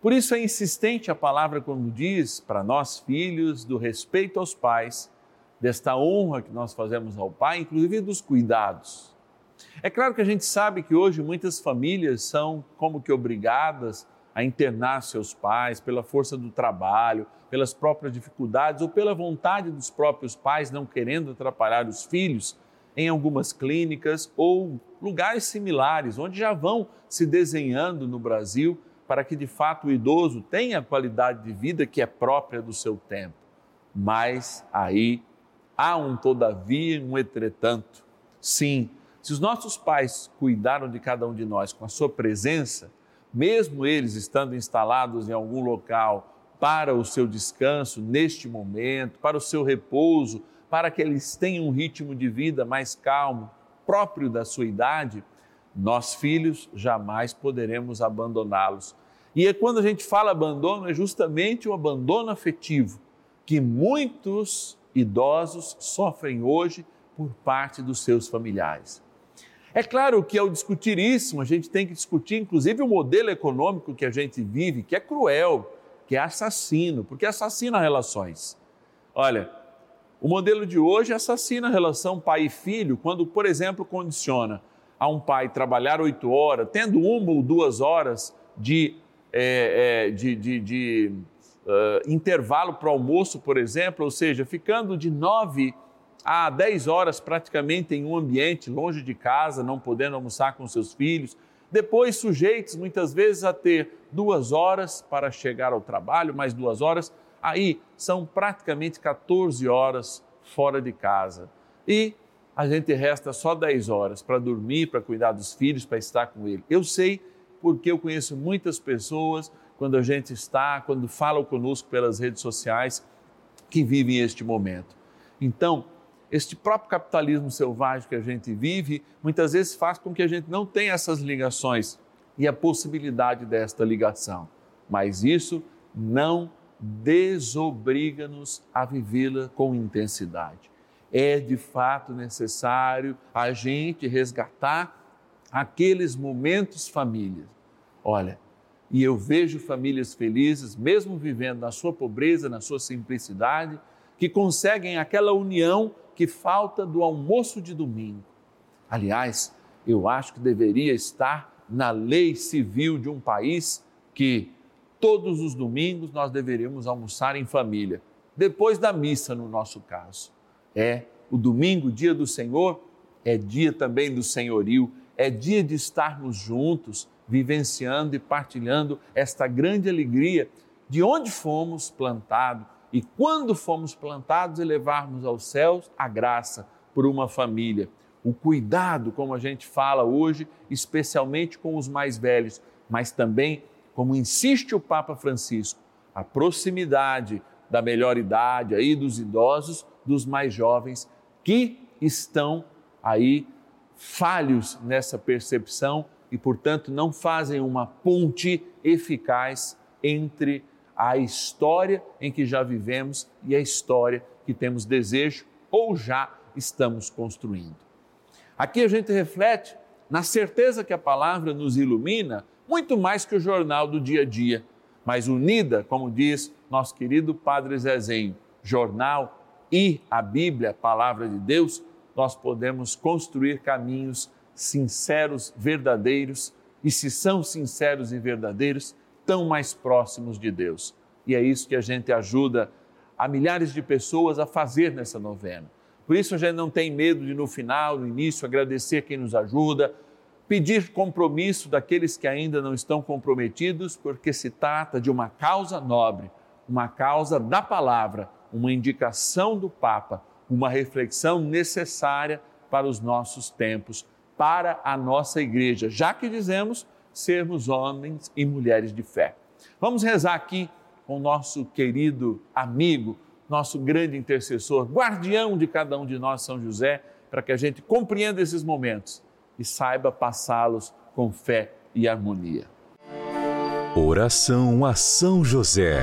Por 0.00 0.12
isso 0.12 0.34
é 0.34 0.42
insistente 0.42 1.10
a 1.10 1.14
palavra 1.14 1.60
quando 1.60 1.90
diz 1.90 2.38
para 2.38 2.62
nós 2.62 2.98
filhos 2.98 3.64
do 3.64 3.78
respeito 3.78 4.38
aos 4.38 4.54
pais, 4.54 5.10
desta 5.58 5.96
honra 5.96 6.42
que 6.42 6.52
nós 6.52 6.74
fazemos 6.74 7.18
ao 7.18 7.30
pai, 7.30 7.60
inclusive 7.60 8.00
dos 8.02 8.20
cuidados. 8.20 9.16
É 9.82 9.88
claro 9.88 10.14
que 10.14 10.20
a 10.20 10.24
gente 10.24 10.44
sabe 10.44 10.82
que 10.82 10.94
hoje 10.94 11.22
muitas 11.22 11.58
famílias 11.58 12.22
são 12.22 12.62
como 12.76 13.00
que 13.00 13.10
obrigadas 13.10 14.06
a 14.34 14.44
internar 14.44 15.02
seus 15.02 15.32
pais 15.32 15.80
pela 15.80 16.02
força 16.02 16.36
do 16.36 16.50
trabalho, 16.50 17.26
pelas 17.48 17.72
próprias 17.72 18.12
dificuldades 18.12 18.82
ou 18.82 18.88
pela 18.90 19.14
vontade 19.14 19.70
dos 19.70 19.88
próprios 19.88 20.36
pais 20.36 20.70
não 20.70 20.84
querendo 20.84 21.30
atrapalhar 21.30 21.88
os 21.88 22.04
filhos 22.04 22.54
em 22.94 23.08
algumas 23.08 23.50
clínicas 23.50 24.30
ou 24.36 24.78
lugares 25.00 25.44
similares, 25.44 26.18
onde 26.18 26.38
já 26.38 26.52
vão 26.52 26.86
se 27.08 27.26
desenhando 27.26 28.06
no 28.06 28.18
Brasil 28.18 28.78
para 29.06 29.24
que 29.24 29.36
de 29.36 29.46
fato 29.46 29.86
o 29.86 29.92
idoso 29.92 30.40
tenha 30.40 30.78
a 30.78 30.82
qualidade 30.82 31.42
de 31.42 31.52
vida 31.52 31.86
que 31.86 32.02
é 32.02 32.06
própria 32.06 32.60
do 32.60 32.72
seu 32.72 32.96
tempo. 32.96 33.34
Mas 33.94 34.64
aí 34.72 35.22
há 35.76 35.96
um 35.96 36.16
todavia, 36.16 37.02
um 37.02 37.16
entretanto. 37.16 38.04
Sim, 38.40 38.90
se 39.22 39.32
os 39.32 39.40
nossos 39.40 39.76
pais 39.76 40.30
cuidaram 40.38 40.88
de 40.88 41.00
cada 41.00 41.26
um 41.26 41.34
de 41.34 41.44
nós 41.44 41.72
com 41.72 41.84
a 41.84 41.88
sua 41.88 42.08
presença, 42.08 42.90
mesmo 43.32 43.84
eles 43.84 44.14
estando 44.14 44.54
instalados 44.54 45.28
em 45.28 45.32
algum 45.32 45.62
local 45.62 46.32
para 46.58 46.94
o 46.94 47.04
seu 47.04 47.26
descanso 47.26 48.00
neste 48.00 48.48
momento, 48.48 49.18
para 49.18 49.36
o 49.36 49.40
seu 49.40 49.62
repouso, 49.62 50.42
para 50.70 50.90
que 50.90 51.02
eles 51.02 51.36
tenham 51.36 51.66
um 51.66 51.70
ritmo 51.70 52.14
de 52.14 52.28
vida 52.28 52.64
mais 52.64 52.94
calmo, 52.94 53.50
próprio 53.84 54.28
da 54.30 54.44
sua 54.44 54.64
idade, 54.64 55.22
nós 55.76 56.14
filhos 56.14 56.68
jamais 56.74 57.32
poderemos 57.32 58.00
abandoná-los. 58.00 58.94
E 59.34 59.46
é 59.46 59.52
quando 59.52 59.78
a 59.78 59.82
gente 59.82 60.02
fala 60.02 60.30
abandono, 60.30 60.88
é 60.88 60.94
justamente 60.94 61.68
o 61.68 61.72
abandono 61.72 62.30
afetivo 62.30 62.98
que 63.44 63.60
muitos 63.60 64.78
idosos 64.94 65.76
sofrem 65.78 66.42
hoje 66.42 66.86
por 67.16 67.28
parte 67.44 67.82
dos 67.82 68.00
seus 68.00 68.28
familiares. 68.28 69.02
É 69.74 69.82
claro 69.82 70.22
que 70.22 70.38
ao 70.38 70.48
discutir 70.48 70.98
isso, 70.98 71.38
a 71.38 71.44
gente 71.44 71.68
tem 71.68 71.86
que 71.86 71.92
discutir 71.92 72.36
inclusive 72.36 72.82
o 72.82 72.88
modelo 72.88 73.30
econômico 73.30 73.94
que 73.94 74.06
a 74.06 74.10
gente 74.10 74.42
vive, 74.42 74.82
que 74.82 74.96
é 74.96 75.00
cruel, 75.00 75.70
que 76.06 76.16
é 76.16 76.18
assassino, 76.18 77.04
porque 77.04 77.26
assassina 77.26 77.78
relações. 77.78 78.56
Olha, 79.14 79.50
o 80.20 80.28
modelo 80.28 80.64
de 80.64 80.78
hoje 80.78 81.12
assassina 81.12 81.68
a 81.68 81.70
relação 81.70 82.18
pai 82.18 82.46
e 82.46 82.48
filho 82.48 82.96
quando, 82.96 83.26
por 83.26 83.44
exemplo, 83.44 83.84
condiciona 83.84 84.62
a 84.98 85.08
um 85.08 85.20
pai 85.20 85.48
trabalhar 85.48 86.00
oito 86.00 86.30
horas, 86.30 86.68
tendo 86.72 87.00
uma 87.00 87.30
ou 87.30 87.42
duas 87.42 87.80
horas 87.80 88.34
de, 88.56 88.96
é, 89.32 90.06
é, 90.06 90.10
de, 90.10 90.34
de, 90.34 90.60
de 90.60 91.12
uh, 91.66 92.10
intervalo 92.10 92.74
para 92.74 92.88
o 92.88 92.92
almoço, 92.92 93.38
por 93.38 93.56
exemplo, 93.56 94.04
ou 94.04 94.10
seja, 94.10 94.44
ficando 94.44 94.96
de 94.96 95.10
nove 95.10 95.74
a 96.24 96.50
dez 96.50 96.88
horas 96.88 97.20
praticamente 97.20 97.94
em 97.94 98.04
um 98.04 98.16
ambiente 98.16 98.68
longe 98.68 99.02
de 99.02 99.14
casa, 99.14 99.62
não 99.62 99.78
podendo 99.78 100.16
almoçar 100.16 100.56
com 100.56 100.66
seus 100.66 100.92
filhos, 100.92 101.36
depois 101.70 102.16
sujeitos 102.16 102.74
muitas 102.74 103.12
vezes 103.12 103.44
a 103.44 103.52
ter 103.52 103.90
duas 104.10 104.50
horas 104.50 105.04
para 105.08 105.30
chegar 105.30 105.72
ao 105.72 105.80
trabalho, 105.80 106.34
mais 106.34 106.52
duas 106.52 106.80
horas, 106.80 107.12
aí 107.42 107.80
são 107.96 108.26
praticamente 108.26 108.98
14 108.98 109.68
horas 109.68 110.24
fora 110.42 110.80
de 110.80 110.92
casa. 110.92 111.48
E 111.86 112.14
a 112.56 112.66
gente 112.66 112.90
resta 112.94 113.34
só 113.34 113.54
10 113.54 113.90
horas 113.90 114.22
para 114.22 114.38
dormir, 114.38 114.86
para 114.86 115.02
cuidar 115.02 115.32
dos 115.32 115.52
filhos, 115.52 115.84
para 115.84 115.98
estar 115.98 116.28
com 116.28 116.48
ele. 116.48 116.64
Eu 116.70 116.82
sei 116.82 117.20
porque 117.60 117.90
eu 117.90 117.98
conheço 117.98 118.34
muitas 118.34 118.78
pessoas, 118.78 119.52
quando 119.76 119.94
a 119.96 120.02
gente 120.02 120.32
está, 120.32 120.80
quando 120.80 121.06
falam 121.06 121.44
conosco 121.44 121.88
pelas 121.90 122.18
redes 122.18 122.40
sociais, 122.40 123.06
que 123.68 123.84
vivem 123.84 124.20
este 124.20 124.42
momento. 124.42 124.96
Então, 125.38 125.84
este 126.30 126.56
próprio 126.56 126.88
capitalismo 126.88 127.50
selvagem 127.50 128.08
que 128.08 128.14
a 128.14 128.20
gente 128.20 128.54
vive, 128.54 129.02
muitas 129.22 129.52
vezes 129.52 129.74
faz 129.74 129.98
com 129.98 130.14
que 130.14 130.22
a 130.22 130.26
gente 130.26 130.50
não 130.50 130.64
tenha 130.64 130.94
essas 130.94 131.20
ligações 131.20 131.98
e 132.38 132.48
a 132.48 132.52
possibilidade 132.54 133.44
desta 133.44 133.84
ligação. 133.84 134.48
Mas 134.88 135.24
isso 135.24 135.62
não 135.94 136.50
desobriga-nos 136.80 138.62
a 138.72 138.84
vivê-la 138.86 139.48
com 139.54 139.74
intensidade 139.74 140.70
é 141.18 141.40
de 141.40 141.56
fato 141.56 142.12
necessário 142.12 143.16
a 143.32 143.50
gente 143.50 144.06
resgatar 144.06 145.02
aqueles 145.50 146.14
momentos 146.14 146.88
famílias. 146.88 147.46
Olha, 148.04 148.38
e 148.90 149.02
eu 149.02 149.16
vejo 149.16 149.58
famílias 149.58 150.12
felizes, 150.12 150.76
mesmo 150.76 151.16
vivendo 151.16 151.60
na 151.60 151.72
sua 151.72 151.90
pobreza, 151.90 152.50
na 152.50 152.60
sua 152.60 152.78
simplicidade, 152.78 153.80
que 154.18 154.28
conseguem 154.28 154.98
aquela 154.98 155.32
união 155.32 155.94
que 156.14 156.26
falta 156.26 156.84
do 156.84 157.02
almoço 157.02 157.62
de 157.62 157.74
domingo. 157.74 158.22
Aliás, 158.90 159.56
eu 159.86 160.10
acho 160.10 160.34
que 160.34 160.40
deveria 160.40 160.92
estar 160.92 161.64
na 161.66 161.92
lei 161.92 162.36
civil 162.36 162.98
de 162.98 163.08
um 163.08 163.20
país 163.20 163.82
que 164.12 164.52
todos 165.00 165.40
os 165.40 165.54
domingos 165.54 166.12
nós 166.12 166.30
deveríamos 166.30 166.86
almoçar 166.86 167.36
em 167.36 167.46
família, 167.46 168.02
depois 168.36 168.76
da 168.76 168.92
missa, 168.92 169.34
no 169.34 169.48
nosso 169.48 169.80
caso. 169.80 170.35
É 170.76 171.04
o 171.30 171.38
domingo, 171.38 171.90
dia 171.90 172.14
do 172.14 172.26
Senhor, 172.26 172.80
é 173.24 173.38
dia 173.38 173.72
também 173.72 174.14
do 174.14 174.22
senhorio, 174.22 174.92
é 175.16 175.30
dia 175.30 175.64
de 175.64 175.74
estarmos 175.74 176.36
juntos, 176.36 177.08
vivenciando 177.26 178.14
e 178.14 178.18
partilhando 178.18 179.00
esta 179.14 179.46
grande 179.46 179.88
alegria 179.88 180.48
de 180.88 181.02
onde 181.02 181.30
fomos 181.30 181.90
plantados 181.90 182.66
e 182.92 183.02
quando 183.02 183.54
fomos 183.54 183.94
plantados, 183.94 184.60
elevarmos 184.60 185.24
aos 185.24 185.44
céus 185.44 185.90
a 185.98 186.06
graça 186.06 186.68
por 186.94 187.04
uma 187.04 187.28
família. 187.28 187.88
O 188.22 188.32
cuidado, 188.32 189.10
como 189.10 189.34
a 189.34 189.38
gente 189.38 189.66
fala 189.66 190.04
hoje, 190.04 190.46
especialmente 190.70 191.58
com 191.58 191.76
os 191.76 191.88
mais 191.88 192.16
velhos, 192.16 192.60
mas 192.88 193.10
também, 193.10 193.64
como 193.94 194.14
insiste 194.14 194.74
o 194.74 194.80
Papa 194.80 195.16
Francisco, 195.16 195.80
a 196.14 196.22
proximidade 196.22 197.42
da 197.68 197.82
melhor 197.82 198.16
idade 198.16 198.74
aí 198.74 198.94
dos 198.94 199.18
idosos 199.18 199.84
dos 200.06 200.24
mais 200.24 200.54
jovens 200.54 201.08
que 201.42 201.78
estão 202.00 202.64
aí 203.02 203.46
falhos 203.96 204.78
nessa 204.82 205.18
percepção 205.18 206.06
e, 206.30 206.36
portanto, 206.36 206.90
não 206.90 207.12
fazem 207.12 207.60
uma 207.60 207.86
ponte 207.86 208.64
eficaz 208.84 209.78
entre 210.02 210.64
a 210.96 211.16
história 211.16 212.02
em 212.20 212.32
que 212.32 212.44
já 212.44 212.62
vivemos 212.62 213.28
e 213.44 213.54
a 213.54 213.60
história 213.60 214.24
que 214.44 214.54
temos 214.54 214.84
desejo 214.84 215.46
ou 215.70 215.96
já 215.96 216.32
estamos 216.54 217.10
construindo. 217.10 217.76
Aqui 218.56 218.82
a 218.82 218.88
gente 218.88 219.12
reflete 219.12 219.76
na 220.08 220.22
certeza 220.22 220.82
que 220.82 220.92
a 220.92 220.98
palavra 220.98 221.52
nos 221.52 221.76
ilumina 221.76 222.44
muito 222.68 222.96
mais 222.96 223.24
que 223.24 223.34
o 223.34 223.40
jornal 223.40 223.86
do 223.86 224.00
dia 224.00 224.22
a 224.22 224.24
dia, 224.24 224.64
mas 225.04 225.28
unida, 225.28 225.84
como 225.84 226.10
diz 226.10 226.52
nosso 226.70 226.94
querido 226.94 227.34
Padre 227.34 227.78
Zezinho, 227.78 228.36
jornal 228.62 229.35
e 229.70 230.00
a 230.10 230.22
Bíblia, 230.22 230.70
a 230.70 230.74
palavra 230.74 231.28
de 231.28 231.38
Deus, 231.38 231.82
nós 232.14 232.34
podemos 232.34 232.94
construir 232.94 233.60
caminhos 233.60 234.30
sinceros, 234.54 235.52
verdadeiros, 235.56 236.54
e 236.82 236.90
se 236.90 237.10
são 237.10 237.42
sinceros 237.42 238.12
e 238.12 238.18
verdadeiros, 238.18 238.94
tão 239.24 239.46
mais 239.46 239.74
próximos 239.74 240.38
de 240.38 240.50
Deus. 240.50 240.94
E 241.26 241.34
é 241.34 241.42
isso 241.42 241.68
que 241.68 241.74
a 241.74 241.80
gente 241.80 242.12
ajuda 242.12 242.70
a 243.18 243.26
milhares 243.26 243.72
de 243.72 243.82
pessoas 243.82 244.38
a 244.38 244.46
fazer 244.46 244.92
nessa 244.92 245.18
novena. 245.18 245.70
Por 246.06 246.14
isso 246.14 246.34
a 246.34 246.38
gente 246.38 246.54
não 246.54 246.70
tem 246.70 246.90
medo 246.90 247.26
de 247.26 247.34
no 247.34 247.46
final, 247.46 247.98
no 247.98 248.06
início, 248.06 248.46
agradecer 248.46 249.02
quem 249.02 249.16
nos 249.16 249.34
ajuda, 249.34 249.92
pedir 250.46 250.92
compromisso 250.92 251.68
daqueles 251.68 252.16
que 252.16 252.28
ainda 252.28 252.62
não 252.62 252.72
estão 252.72 253.02
comprometidos, 253.02 253.96
porque 253.96 254.32
se 254.32 254.48
trata 254.48 255.00
de 255.00 255.10
uma 255.10 255.28
causa 255.28 255.80
nobre, 255.80 256.30
uma 256.68 256.86
causa 256.86 257.40
da 257.40 257.60
palavra 257.60 258.30
uma 258.56 258.72
indicação 258.72 259.58
do 259.58 259.68
Papa, 259.68 260.22
uma 260.48 260.70
reflexão 260.70 261.40
necessária 261.40 262.40
para 262.70 262.86
os 262.86 263.00
nossos 263.00 263.50
tempos, 263.50 264.06
para 264.36 264.80
a 264.82 264.96
nossa 264.96 265.40
igreja, 265.42 265.90
já 265.90 266.14
que 266.14 266.28
dizemos 266.28 266.86
sermos 267.12 267.68
homens 267.68 268.30
e 268.34 268.44
mulheres 268.44 268.92
de 268.92 269.02
fé. 269.02 269.34
Vamos 269.80 270.02
rezar 270.02 270.34
aqui 270.34 270.70
com 271.06 271.18
nosso 271.18 271.64
querido 271.66 272.40
amigo, 272.54 273.16
nosso 273.48 273.78
grande 273.78 274.16
intercessor, 274.16 274.84
guardião 274.84 275.56
de 275.56 275.66
cada 275.66 275.98
um 275.98 276.06
de 276.06 276.18
nós, 276.18 276.42
São 276.42 276.60
José, 276.60 277.02
para 277.30 277.42
que 277.42 277.52
a 277.52 277.56
gente 277.56 277.82
compreenda 277.82 278.40
esses 278.40 278.64
momentos 278.64 279.22
e 279.58 279.64
saiba 279.64 280.10
passá-los 280.10 280.92
com 281.14 281.30
fé 281.30 281.72
e 281.94 282.08
harmonia. 282.08 282.64
Oração 283.94 284.84
a 284.84 284.94
São 284.94 285.44
José. 285.44 286.02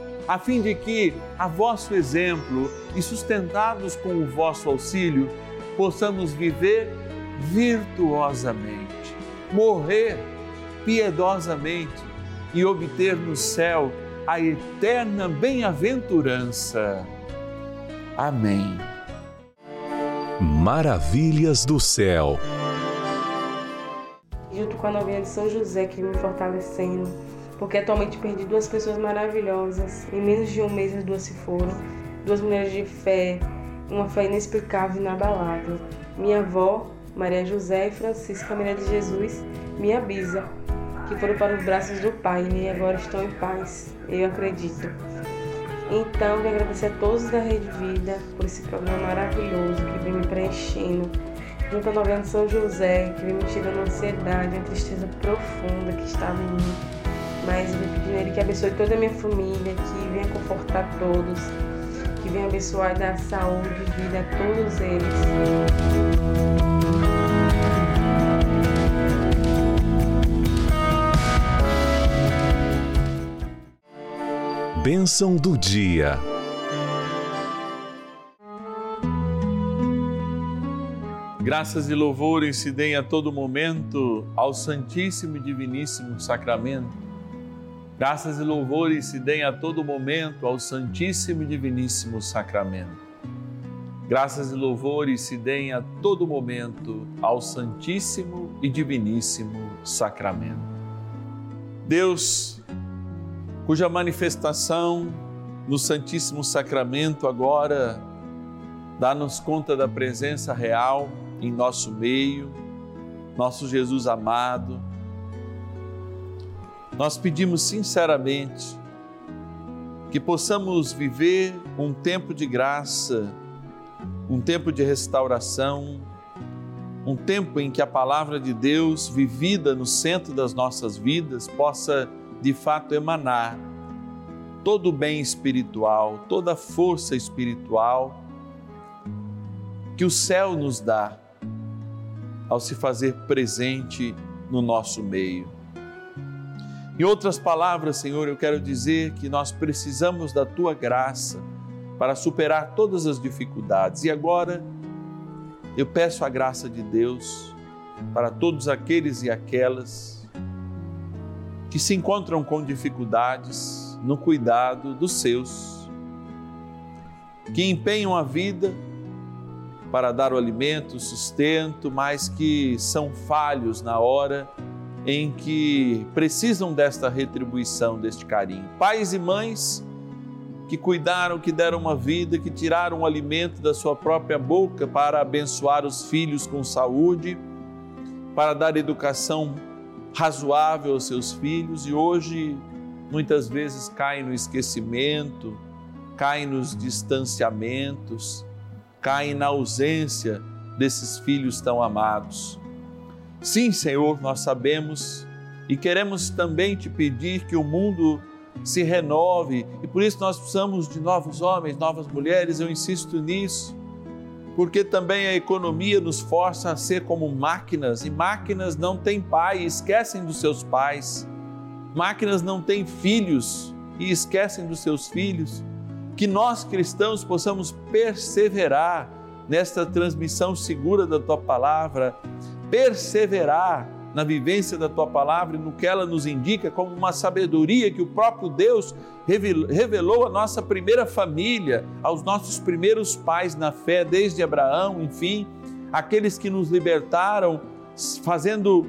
a 0.27 0.39
fim 0.39 0.61
de 0.61 0.75
que, 0.75 1.13
a 1.37 1.47
vosso 1.47 1.93
exemplo 1.93 2.71
e 2.95 3.01
sustentados 3.01 3.95
com 3.95 4.09
o 4.09 4.25
vosso 4.25 4.69
auxílio, 4.69 5.29
possamos 5.75 6.33
viver 6.33 6.89
virtuosamente, 7.39 9.15
morrer 9.51 10.17
piedosamente 10.85 12.03
e 12.53 12.63
obter 12.65 13.15
no 13.15 13.35
céu 13.35 13.91
a 14.27 14.39
eterna 14.39 15.27
bem-aventurança. 15.27 17.05
Amém. 18.17 18.77
Maravilhas 20.39 21.65
do 21.65 21.79
céu. 21.79 22.37
Junto 24.53 24.75
com 24.75 24.87
a 24.87 24.91
novinha 24.91 25.21
de 25.21 25.27
São 25.27 25.49
José 25.49 25.85
que 25.85 26.01
me 26.01 26.13
fortalecendo, 26.17 27.09
porque 27.61 27.77
atualmente 27.77 28.17
perdi 28.17 28.43
duas 28.43 28.67
pessoas 28.67 28.97
maravilhosas. 28.97 30.07
Em 30.11 30.19
menos 30.19 30.49
de 30.49 30.63
um 30.63 30.67
mês 30.67 30.97
as 30.97 31.03
duas 31.03 31.21
se 31.21 31.33
foram. 31.45 31.71
Duas 32.25 32.41
mulheres 32.41 32.71
de 32.71 32.83
fé, 32.83 33.37
uma 33.87 34.09
fé 34.09 34.25
inexplicável 34.25 34.97
e 34.97 34.99
inabalável. 34.99 35.77
Minha 36.17 36.39
avó, 36.39 36.89
Maria 37.15 37.45
José 37.45 37.89
e 37.89 37.91
Francisca 37.91 38.55
Maria 38.55 38.73
de 38.73 38.87
Jesus, 38.87 39.45
minha 39.77 40.01
bisa, 40.01 40.43
que 41.07 41.15
foram 41.17 41.35
para 41.35 41.55
os 41.55 41.63
braços 41.63 41.99
do 41.99 42.11
Pai 42.11 42.49
e 42.51 42.67
agora 42.67 42.97
estão 42.97 43.23
em 43.23 43.31
paz, 43.33 43.95
eu 44.09 44.25
acredito. 44.25 44.89
Então, 45.91 46.41
quero 46.41 46.55
agradecer 46.55 46.87
a 46.87 46.97
todos 46.99 47.29
da 47.29 47.41
Rede 47.41 47.69
Vida 47.77 48.17
por 48.37 48.47
esse 48.47 48.63
programa 48.63 49.05
maravilhoso 49.05 49.85
que 49.85 50.03
vem 50.03 50.13
me 50.13 50.25
preenchendo, 50.25 51.11
junto 51.71 51.89
à 51.89 51.93
novena 51.93 52.23
São 52.23 52.49
José, 52.49 53.13
que 53.15 53.23
vem 53.23 53.35
me 53.35 53.43
tirando 53.43 53.77
a 53.77 53.83
ansiedade, 53.83 54.57
a 54.57 54.61
tristeza 54.61 55.07
profunda 55.21 55.91
que 55.95 56.05
estava 56.05 56.41
em 56.41 56.55
mim. 56.55 56.90
Mas 57.45 57.73
eu 57.73 57.79
pedindo 57.79 58.15
a 58.15 58.21
Ele 58.21 58.31
que 58.31 58.39
abençoe 58.39 58.71
toda 58.71 58.93
a 58.95 58.97
minha 58.97 59.11
família, 59.11 59.73
que 59.73 60.09
venha 60.13 60.27
confortar 60.27 60.89
todos, 60.99 61.39
que 62.21 62.29
venha 62.29 62.45
abençoar 62.45 62.95
e 62.95 62.99
dar 62.99 63.17
saúde 63.17 63.69
e 63.69 64.01
vida 64.01 64.19
a 64.19 64.23
todos 64.37 64.79
eles. 64.79 66.21
Bênção 74.83 75.35
do 75.35 75.57
dia. 75.57 76.17
Graças 81.39 81.89
e 81.89 81.95
louvores 81.95 82.57
se 82.57 82.71
deem 82.71 82.95
a 82.95 83.03
todo 83.03 83.31
momento 83.31 84.27
ao 84.35 84.53
Santíssimo 84.53 85.37
e 85.37 85.39
Diviníssimo 85.39 86.19
Sacramento. 86.19 87.10
Graças 88.01 88.39
e 88.39 88.43
louvores 88.43 89.05
se 89.05 89.19
deem 89.19 89.43
a 89.43 89.53
todo 89.53 89.83
momento 89.83 90.47
ao 90.47 90.57
Santíssimo 90.57 91.43
e 91.43 91.45
Diviníssimo 91.45 92.19
Sacramento. 92.19 92.97
Graças 94.09 94.51
e 94.51 94.55
louvores 94.55 95.21
se 95.21 95.37
deem 95.37 95.71
a 95.71 95.83
todo 96.01 96.25
momento 96.25 97.05
ao 97.21 97.39
Santíssimo 97.39 98.57
e 98.59 98.67
Diviníssimo 98.67 99.69
Sacramento. 99.83 100.57
Deus 101.87 102.59
cuja 103.67 103.87
manifestação 103.87 105.13
no 105.67 105.77
Santíssimo 105.77 106.43
Sacramento 106.43 107.27
agora 107.27 108.01
dá-nos 108.99 109.39
conta 109.39 109.77
da 109.77 109.87
presença 109.87 110.55
real 110.55 111.07
em 111.39 111.51
nosso 111.51 111.91
meio, 111.91 112.51
nosso 113.37 113.69
Jesus 113.69 114.07
amado. 114.07 114.90
Nós 116.97 117.17
pedimos 117.17 117.61
sinceramente 117.61 118.79
que 120.11 120.19
possamos 120.19 120.91
viver 120.91 121.53
um 121.77 121.93
tempo 121.93 122.33
de 122.33 122.45
graça, 122.45 123.33
um 124.29 124.41
tempo 124.41 124.71
de 124.71 124.83
restauração, 124.83 126.01
um 127.05 127.15
tempo 127.15 127.59
em 127.59 127.71
que 127.71 127.81
a 127.81 127.87
palavra 127.87 128.39
de 128.39 128.53
Deus, 128.53 129.07
vivida 129.07 129.73
no 129.73 129.85
centro 129.85 130.33
das 130.33 130.53
nossas 130.53 130.97
vidas, 130.97 131.47
possa 131.47 132.09
de 132.41 132.53
fato 132.53 132.93
emanar 132.93 133.57
todo 134.63 134.89
o 134.89 134.91
bem 134.91 135.19
espiritual, 135.19 136.25
toda 136.29 136.53
a 136.53 136.55
força 136.55 137.15
espiritual 137.15 138.21
que 139.97 140.05
o 140.05 140.09
céu 140.09 140.55
nos 140.55 140.79
dá 140.79 141.17
ao 142.49 142.59
se 142.59 142.75
fazer 142.75 143.13
presente 143.27 144.13
no 144.49 144.61
nosso 144.61 145.01
meio. 145.01 145.60
Em 147.01 147.03
outras 147.03 147.39
palavras, 147.39 147.97
Senhor, 147.97 148.27
eu 148.27 148.37
quero 148.37 148.59
dizer 148.59 149.13
que 149.13 149.27
nós 149.27 149.51
precisamos 149.51 150.31
da 150.31 150.45
tua 150.45 150.75
graça 150.75 151.41
para 151.97 152.13
superar 152.13 152.75
todas 152.75 153.07
as 153.07 153.19
dificuldades. 153.19 154.03
E 154.03 154.11
agora 154.11 154.63
eu 155.75 155.87
peço 155.87 156.23
a 156.23 156.29
graça 156.29 156.69
de 156.69 156.83
Deus 156.83 157.55
para 158.13 158.29
todos 158.29 158.67
aqueles 158.67 159.23
e 159.23 159.31
aquelas 159.31 160.29
que 161.71 161.79
se 161.79 161.95
encontram 161.95 162.43
com 162.43 162.63
dificuldades 162.63 163.99
no 164.03 164.15
cuidado 164.15 164.93
dos 164.93 165.13
seus, 165.13 165.89
que 167.51 167.67
empenham 167.67 168.15
a 168.15 168.21
vida 168.21 168.71
para 169.91 170.11
dar 170.11 170.31
o 170.33 170.37
alimento, 170.37 170.97
o 170.97 170.99
sustento, 170.99 171.89
mas 171.89 172.29
que 172.29 172.77
são 172.77 173.11
falhos 173.11 173.81
na 173.81 173.97
hora 173.97 174.47
em 175.05 175.31
que 175.31 176.05
precisam 176.13 176.73
desta 176.73 177.09
retribuição, 177.09 177.99
deste 177.99 178.25
carinho. 178.25 178.69
Pais 178.77 179.13
e 179.13 179.19
mães 179.19 179.83
que 180.69 180.77
cuidaram, 180.77 181.39
que 181.39 181.51
deram 181.51 181.79
uma 181.79 181.95
vida, 181.95 182.37
que 182.37 182.49
tiraram 182.49 183.01
o 183.01 183.05
alimento 183.05 183.61
da 183.61 183.73
sua 183.73 183.95
própria 183.95 184.39
boca 184.39 184.87
para 184.87 185.19
abençoar 185.19 185.85
os 185.85 186.05
filhos 186.05 186.47
com 186.47 186.63
saúde, 186.63 187.37
para 188.35 188.53
dar 188.53 188.77
educação 188.77 189.55
razoável 190.15 190.93
aos 190.93 191.05
seus 191.05 191.33
filhos 191.33 191.85
e 191.85 191.93
hoje 191.93 192.57
muitas 193.11 193.49
vezes 193.49 193.89
caem 193.89 194.23
no 194.23 194.33
esquecimento, 194.33 195.57
caem 196.15 196.45
nos 196.45 196.75
distanciamentos, 196.75 198.45
caem 199.01 199.33
na 199.33 199.47
ausência 199.47 200.41
desses 200.77 201.19
filhos 201.19 201.59
tão 201.59 201.83
amados. 201.83 202.60
Sim, 203.41 203.71
Senhor, 203.71 204.21
nós 204.21 204.41
sabemos 204.41 205.27
e 205.67 205.75
queremos 205.75 206.29
também 206.29 206.75
te 206.75 206.89
pedir 206.89 207.45
que 207.45 207.55
o 207.55 207.63
mundo 207.63 208.21
se 208.63 208.83
renove 208.83 209.65
e 209.81 209.87
por 209.87 210.03
isso 210.03 210.19
nós 210.19 210.37
precisamos 210.37 210.87
de 210.87 210.99
novos 210.99 211.41
homens, 211.41 211.77
novas 211.77 212.07
mulheres, 212.07 212.59
eu 212.59 212.69
insisto 212.69 213.21
nisso 213.21 213.75
porque 214.55 214.83
também 214.83 215.27
a 215.27 215.33
economia 215.33 216.01
nos 216.01 216.19
força 216.19 216.71
a 216.71 216.75
ser 216.75 217.05
como 217.05 217.29
máquinas, 217.29 218.05
e 218.05 218.09
máquinas 218.09 218.75
não 218.75 218.97
têm 218.97 219.21
pai, 219.21 219.63
esquecem 219.63 220.25
dos 220.25 220.37
seus 220.37 220.61
pais. 220.63 221.27
Máquinas 221.95 222.41
não 222.41 222.61
têm 222.61 222.85
filhos 222.85 223.73
e 223.97 224.11
esquecem 224.11 224.67
dos 224.67 224.79
seus 224.79 225.07
filhos. 225.07 225.63
Que 226.17 226.27
nós 226.27 226.63
cristãos 226.63 227.23
possamos 227.23 227.71
perseverar 227.91 229.09
nesta 229.47 229.85
transmissão 229.85 230.55
segura 230.55 231.07
da 231.07 231.19
tua 231.19 231.37
palavra, 231.37 232.15
perseverar 232.71 233.87
na 234.13 234.23
vivência 234.23 234.77
da 234.77 234.89
tua 234.89 235.07
palavra 235.07 235.55
e 235.55 235.59
no 235.59 235.71
que 235.71 235.85
ela 235.85 236.05
nos 236.05 236.25
indica 236.25 236.71
como 236.71 236.95
uma 236.95 237.11
sabedoria 237.11 237.91
que 237.91 238.01
o 238.01 238.07
próprio 238.07 238.49
Deus 238.49 238.95
revelou 239.69 240.25
à 240.25 240.29
nossa 240.29 240.61
primeira 240.61 241.05
família, 241.05 241.85
aos 242.01 242.23
nossos 242.23 242.57
primeiros 242.59 243.15
pais 243.15 243.55
na 243.55 243.71
fé, 243.71 244.03
desde 244.03 244.41
Abraão, 244.41 245.01
enfim, 245.01 245.47
aqueles 245.91 246.37
que 246.37 246.49
nos 246.49 246.69
libertaram, 246.69 247.61
fazendo 248.23 248.85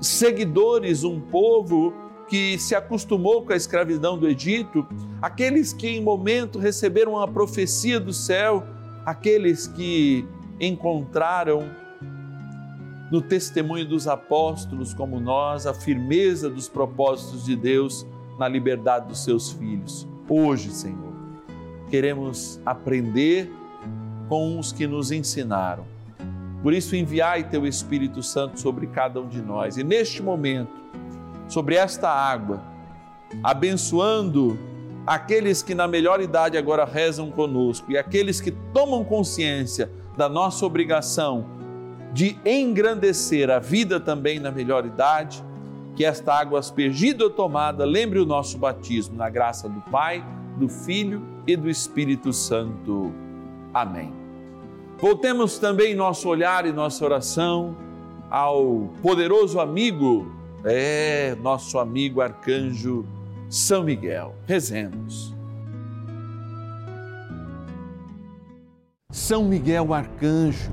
seguidores 0.00 1.02
um 1.02 1.20
povo 1.20 1.92
que 2.28 2.58
se 2.58 2.74
acostumou 2.74 3.42
com 3.44 3.52
a 3.52 3.56
escravidão 3.56 4.18
do 4.18 4.26
Egito, 4.26 4.86
aqueles 5.20 5.72
que 5.72 5.88
em 5.88 6.02
momento 6.02 6.58
receberam 6.58 7.20
a 7.20 7.28
profecia 7.28 8.00
do 8.00 8.12
céu, 8.12 8.64
aqueles 9.04 9.66
que 9.66 10.26
encontraram 10.58 11.83
no 13.14 13.22
testemunho 13.22 13.86
dos 13.86 14.08
apóstolos 14.08 14.92
como 14.92 15.20
nós 15.20 15.68
a 15.68 15.72
firmeza 15.72 16.50
dos 16.50 16.68
propósitos 16.68 17.44
de 17.44 17.54
Deus 17.54 18.04
na 18.36 18.48
liberdade 18.48 19.06
dos 19.06 19.22
seus 19.22 19.52
filhos. 19.52 20.04
Hoje, 20.28 20.72
Senhor, 20.72 21.12
queremos 21.88 22.60
aprender 22.66 23.52
com 24.28 24.58
os 24.58 24.72
que 24.72 24.84
nos 24.88 25.12
ensinaram. 25.12 25.86
Por 26.60 26.72
isso, 26.72 26.96
enviai 26.96 27.48
teu 27.48 27.64
Espírito 27.64 28.20
Santo 28.20 28.58
sobre 28.58 28.88
cada 28.88 29.20
um 29.20 29.28
de 29.28 29.40
nós. 29.40 29.76
E 29.76 29.84
neste 29.84 30.20
momento, 30.20 30.72
sobre 31.46 31.76
esta 31.76 32.10
água, 32.10 32.64
abençoando 33.44 34.58
aqueles 35.06 35.62
que 35.62 35.72
na 35.72 35.86
melhor 35.86 36.20
idade 36.20 36.58
agora 36.58 36.84
rezam 36.84 37.30
conosco 37.30 37.92
e 37.92 37.96
aqueles 37.96 38.40
que 38.40 38.50
tomam 38.50 39.04
consciência 39.04 39.88
da 40.16 40.28
nossa 40.28 40.66
obrigação 40.66 41.62
de 42.14 42.38
engrandecer 42.46 43.50
a 43.50 43.58
vida 43.58 43.98
também 43.98 44.38
na 44.38 44.52
melhor 44.52 44.86
idade, 44.86 45.44
que 45.96 46.04
esta 46.04 46.32
água 46.32 46.60
aspergida 46.60 47.24
ou 47.24 47.30
tomada 47.30 47.84
lembre 47.84 48.20
o 48.20 48.24
nosso 48.24 48.56
batismo 48.56 49.16
na 49.16 49.28
graça 49.28 49.68
do 49.68 49.80
Pai, 49.90 50.24
do 50.56 50.68
Filho 50.68 51.20
e 51.44 51.56
do 51.56 51.68
Espírito 51.68 52.32
Santo. 52.32 53.12
Amém. 53.72 54.12
Voltemos 54.96 55.58
também 55.58 55.92
nosso 55.94 56.28
olhar 56.28 56.64
e 56.66 56.72
nossa 56.72 57.04
oração 57.04 57.76
ao 58.30 58.90
poderoso 59.02 59.58
amigo, 59.58 60.32
é, 60.64 61.36
nosso 61.42 61.80
amigo 61.80 62.20
arcanjo 62.20 63.04
São 63.50 63.82
Miguel. 63.82 64.36
Rezemos. 64.46 65.34
São 69.10 69.44
Miguel 69.44 69.92
arcanjo, 69.92 70.72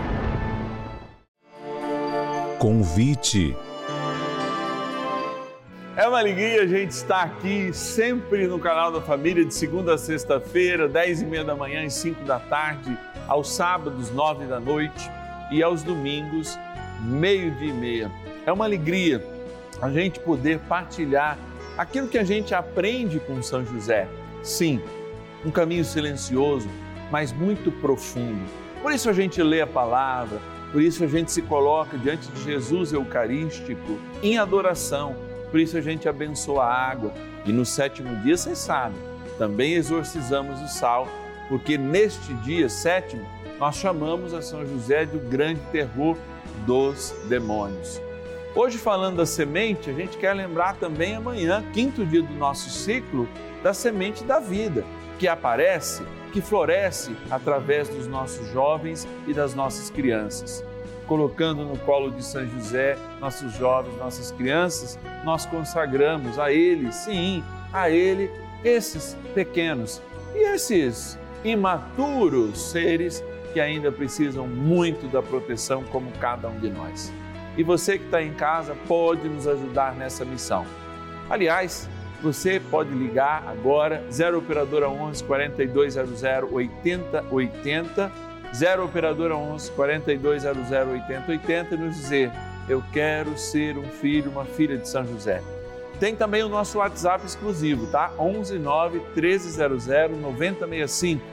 Convite. 2.61 3.57
É 5.97 6.07
uma 6.07 6.19
alegria 6.19 6.61
a 6.61 6.67
gente 6.67 6.91
estar 6.91 7.23
aqui 7.23 7.73
sempre 7.73 8.45
no 8.45 8.59
canal 8.59 8.91
da 8.91 9.01
Família, 9.01 9.43
de 9.43 9.51
segunda 9.51 9.95
a 9.95 9.97
sexta-feira, 9.97 10.87
dez 10.87 11.23
e 11.23 11.25
meia 11.25 11.43
da 11.43 11.55
manhã 11.55 11.83
e 11.83 11.89
cinco 11.89 12.23
da 12.23 12.37
tarde, 12.37 12.95
aos 13.27 13.51
sábados, 13.51 14.11
nove 14.11 14.45
da 14.45 14.59
noite 14.59 15.09
e 15.49 15.63
aos 15.63 15.81
domingos, 15.81 16.55
meio-dia 17.01 17.69
e 17.69 17.73
meia. 17.73 18.11
É 18.45 18.51
uma 18.51 18.65
alegria 18.65 19.25
a 19.81 19.89
gente 19.89 20.19
poder 20.19 20.59
partilhar 20.69 21.39
aquilo 21.75 22.07
que 22.07 22.19
a 22.19 22.23
gente 22.23 22.53
aprende 22.53 23.19
com 23.21 23.41
São 23.41 23.65
José. 23.65 24.07
Sim, 24.43 24.79
um 25.43 25.49
caminho 25.49 25.83
silencioso, 25.83 26.69
mas 27.09 27.33
muito 27.33 27.71
profundo. 27.71 28.45
Por 28.83 28.91
isso 28.91 29.09
a 29.09 29.13
gente 29.13 29.41
lê 29.41 29.61
a 29.61 29.67
palavra, 29.67 30.39
por 30.71 30.81
isso 30.81 31.03
a 31.03 31.07
gente 31.07 31.31
se 31.31 31.41
coloca 31.41 31.97
diante 31.97 32.29
de 32.29 32.43
Jesus 32.43 32.93
Eucarístico 32.93 33.99
em 34.23 34.37
adoração. 34.37 35.15
Por 35.49 35.59
isso 35.59 35.77
a 35.77 35.81
gente 35.81 36.07
abençoa 36.07 36.63
a 36.63 36.89
água. 36.89 37.13
E 37.45 37.51
no 37.51 37.65
sétimo 37.65 38.15
dia, 38.23 38.37
vocês 38.37 38.57
sabem, 38.57 38.97
também 39.37 39.73
exorcizamos 39.73 40.61
o 40.61 40.67
sal, 40.67 41.07
porque 41.49 41.77
neste 41.77 42.33
dia 42.35 42.69
sétimo 42.69 43.25
nós 43.59 43.75
chamamos 43.75 44.33
a 44.33 44.41
São 44.41 44.65
José 44.65 45.05
do 45.05 45.19
grande 45.19 45.59
terror 45.71 46.15
dos 46.65 47.13
demônios. 47.27 48.01
Hoje, 48.55 48.77
falando 48.77 49.17
da 49.17 49.25
semente, 49.25 49.89
a 49.89 49.93
gente 49.93 50.17
quer 50.17 50.33
lembrar 50.33 50.75
também 50.75 51.15
amanhã, 51.15 51.63
quinto 51.73 52.05
dia 52.05 52.21
do 52.21 52.33
nosso 52.33 52.69
ciclo, 52.69 53.27
da 53.63 53.73
semente 53.73 54.23
da 54.23 54.39
vida, 54.39 54.83
que 55.21 55.27
aparece 55.27 56.01
que 56.33 56.41
floresce 56.41 57.15
através 57.29 57.87
dos 57.87 58.07
nossos 58.07 58.51
jovens 58.51 59.07
e 59.27 59.33
das 59.35 59.53
nossas 59.53 59.91
crianças. 59.91 60.65
Colocando 61.05 61.63
no 61.63 61.77
colo 61.77 62.09
de 62.09 62.25
São 62.25 62.43
José 62.47 62.97
nossos 63.19 63.53
jovens, 63.53 63.95
nossas 63.99 64.31
crianças, 64.31 64.97
nós 65.23 65.45
consagramos 65.45 66.39
a 66.39 66.51
Ele, 66.51 66.91
sim, 66.91 67.43
a 67.71 67.87
Ele, 67.87 68.31
esses 68.63 69.15
pequenos 69.35 70.01
e 70.33 70.39
esses 70.39 71.19
imaturos 71.43 72.59
seres 72.71 73.23
que 73.53 73.59
ainda 73.59 73.91
precisam 73.91 74.47
muito 74.47 75.05
da 75.07 75.21
proteção, 75.21 75.83
como 75.83 76.11
cada 76.13 76.47
um 76.47 76.57
de 76.57 76.71
nós. 76.71 77.13
E 77.55 77.61
você 77.61 77.99
que 77.99 78.05
está 78.05 78.23
em 78.23 78.33
casa 78.33 78.75
pode 78.87 79.29
nos 79.29 79.47
ajudar 79.47 79.93
nessa 79.93 80.25
missão. 80.25 80.65
Aliás, 81.29 81.87
você 82.21 82.59
pode 82.59 82.91
ligar 82.91 83.43
agora 83.47 84.03
0 84.11 84.37
operadora 84.37 84.89
11 84.89 85.23
4200 85.23 86.23
8080 86.51 88.11
0 88.53 88.85
operadora 88.85 89.35
11 89.35 89.71
4200 89.71 90.71
8080 90.71 91.75
e 91.75 91.77
nos 91.77 91.95
dizer 91.95 92.31
eu 92.69 92.83
quero 92.93 93.37
ser 93.37 93.77
um 93.77 93.83
filho, 93.83 94.31
uma 94.31 94.45
filha 94.45 94.77
de 94.77 94.87
São 94.87 95.05
José. 95.05 95.41
Tem 95.99 96.15
também 96.15 96.43
o 96.43 96.49
nosso 96.49 96.77
WhatsApp 96.77 97.25
exclusivo, 97.25 97.87
tá? 97.87 98.11
11 98.17 98.57
9 98.57 98.99
1300 99.15 99.87
9065, 100.19 101.23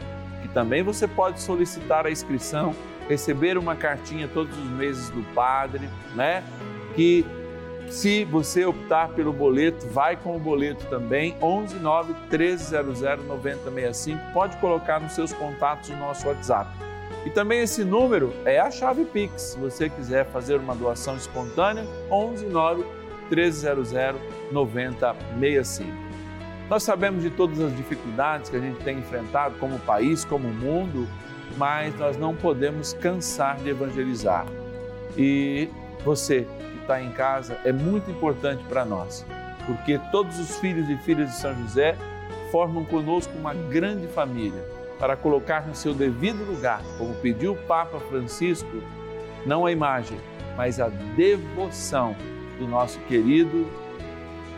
que 0.42 0.48
também 0.48 0.83
você 0.83 1.07
pode 1.07 1.40
solicitar 1.40 2.07
a 2.07 2.11
inscrição, 2.11 2.74
receber 3.09 3.57
uma 3.57 3.77
cartinha 3.77 4.29
todos 4.29 4.57
os 4.57 4.70
meses 4.70 5.11
do 5.11 5.22
padre, 5.35 5.88
né? 6.14 6.42
Que 6.94 7.24
se 7.90 8.24
você 8.24 8.64
optar 8.64 9.09
pelo 9.11 9.33
boleto, 9.33 9.87
vai 9.88 10.16
com 10.16 10.37
o 10.37 10.38
boleto 10.38 10.87
também, 10.87 11.37
11 11.40 11.77
9 11.77 12.14
1300 12.31 13.01
9065. 13.27 14.33
Pode 14.33 14.57
colocar 14.59 15.01
nos 15.01 15.12
seus 15.12 15.33
contatos 15.33 15.88
o 15.90 15.96
nosso 15.96 16.29
WhatsApp. 16.29 16.70
E 17.24 17.31
também 17.31 17.61
esse 17.61 17.85
número 17.85 18.33
é 18.44 18.59
a 18.59 18.70
chave 18.70 19.05
Pix. 19.05 19.42
Se 19.42 19.59
você 19.59 19.88
quiser 19.88 20.27
fazer 20.27 20.57
uma 20.57 20.74
doação 20.74 21.16
espontânea, 21.16 21.85
11 22.11 22.46
9 22.46 22.85
1300 23.31 23.92
9065. 24.53 26.09
Nós 26.70 26.83
sabemos 26.83 27.22
de 27.22 27.31
todas 27.31 27.61
as 27.61 27.74
dificuldades 27.77 28.51
que 28.51 28.57
a 28.57 28.61
gente 28.61 28.83
tem 28.85 28.98
enfrentado 28.98 29.57
como 29.59 29.79
país, 29.81 30.24
como 30.24 30.48
mundo, 30.48 31.09
mas 31.57 31.98
nós 31.98 32.16
não 32.16 32.35
podemos 32.35 32.92
cansar 32.92 33.57
de 33.57 33.70
evangelizar. 33.70 34.46
E 35.16 35.68
você 36.05 36.46
está 36.88 37.03
em 37.03 37.11
casa 37.11 37.59
é 37.64 37.70
muito 37.70 38.11
importante 38.11 38.64
para 38.64 38.83
nós, 38.83 39.24
porque 39.66 40.01
todos 40.11 40.38
os 40.40 40.59
filhos 40.59 40.88
e 40.88 40.96
filhas 40.96 41.31
de 41.31 41.37
São 41.37 41.55
José 41.55 41.94
formam 42.51 42.83
conosco 42.87 43.37
uma 43.37 43.53
grande 43.53 44.07
família 44.09 44.64
para 44.98 45.14
colocar 45.14 45.66
no 45.66 45.74
seu 45.74 45.92
devido 45.92 46.42
lugar, 46.44 46.81
como 46.96 47.14
pediu 47.16 47.53
o 47.53 47.57
Papa 47.57 48.01
Francisco, 48.01 48.83
não 49.44 49.66
a 49.66 49.70
imagem, 49.70 50.18
mas 50.57 50.81
a 50.81 50.88
devoção 51.14 52.16
do 52.59 52.66
nosso 52.66 52.98
querido, 53.01 53.70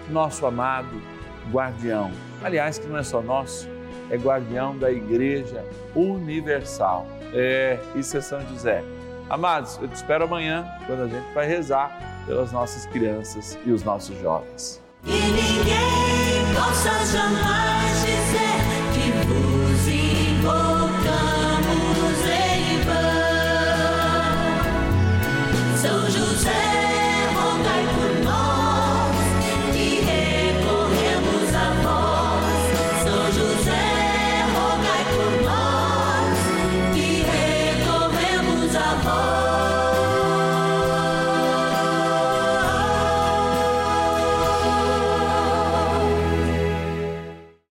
nosso 0.09 0.47
amado 0.47 1.03
guardião. 1.51 2.13
Aliás, 2.43 2.79
que 2.79 2.87
não 2.87 2.97
é 2.97 3.03
só 3.03 3.21
nosso, 3.21 3.69
é 4.09 4.17
guardião 4.17 4.79
da 4.79 4.91
Igreja 4.91 5.65
Universal. 5.95 7.07
É, 7.35 7.79
isso 7.97 8.17
é 8.17 8.21
São 8.21 8.41
José. 8.49 8.83
Amados, 9.29 9.79
eu 9.83 9.89
te 9.89 9.95
espero 9.95 10.25
amanhã, 10.25 10.67
quando 10.87 11.03
a 11.03 11.09
gente 11.09 11.35
vai 11.35 11.47
rezar 11.47 12.10
pelas 12.27 12.53
nossas 12.53 12.87
crianças 12.87 13.59
e 13.65 13.71
os 13.71 13.83
nossos 13.83 14.19
jovens. 14.21 14.83
Ninguém 15.05 16.55
possa 16.55 16.91
jamais 17.07 18.00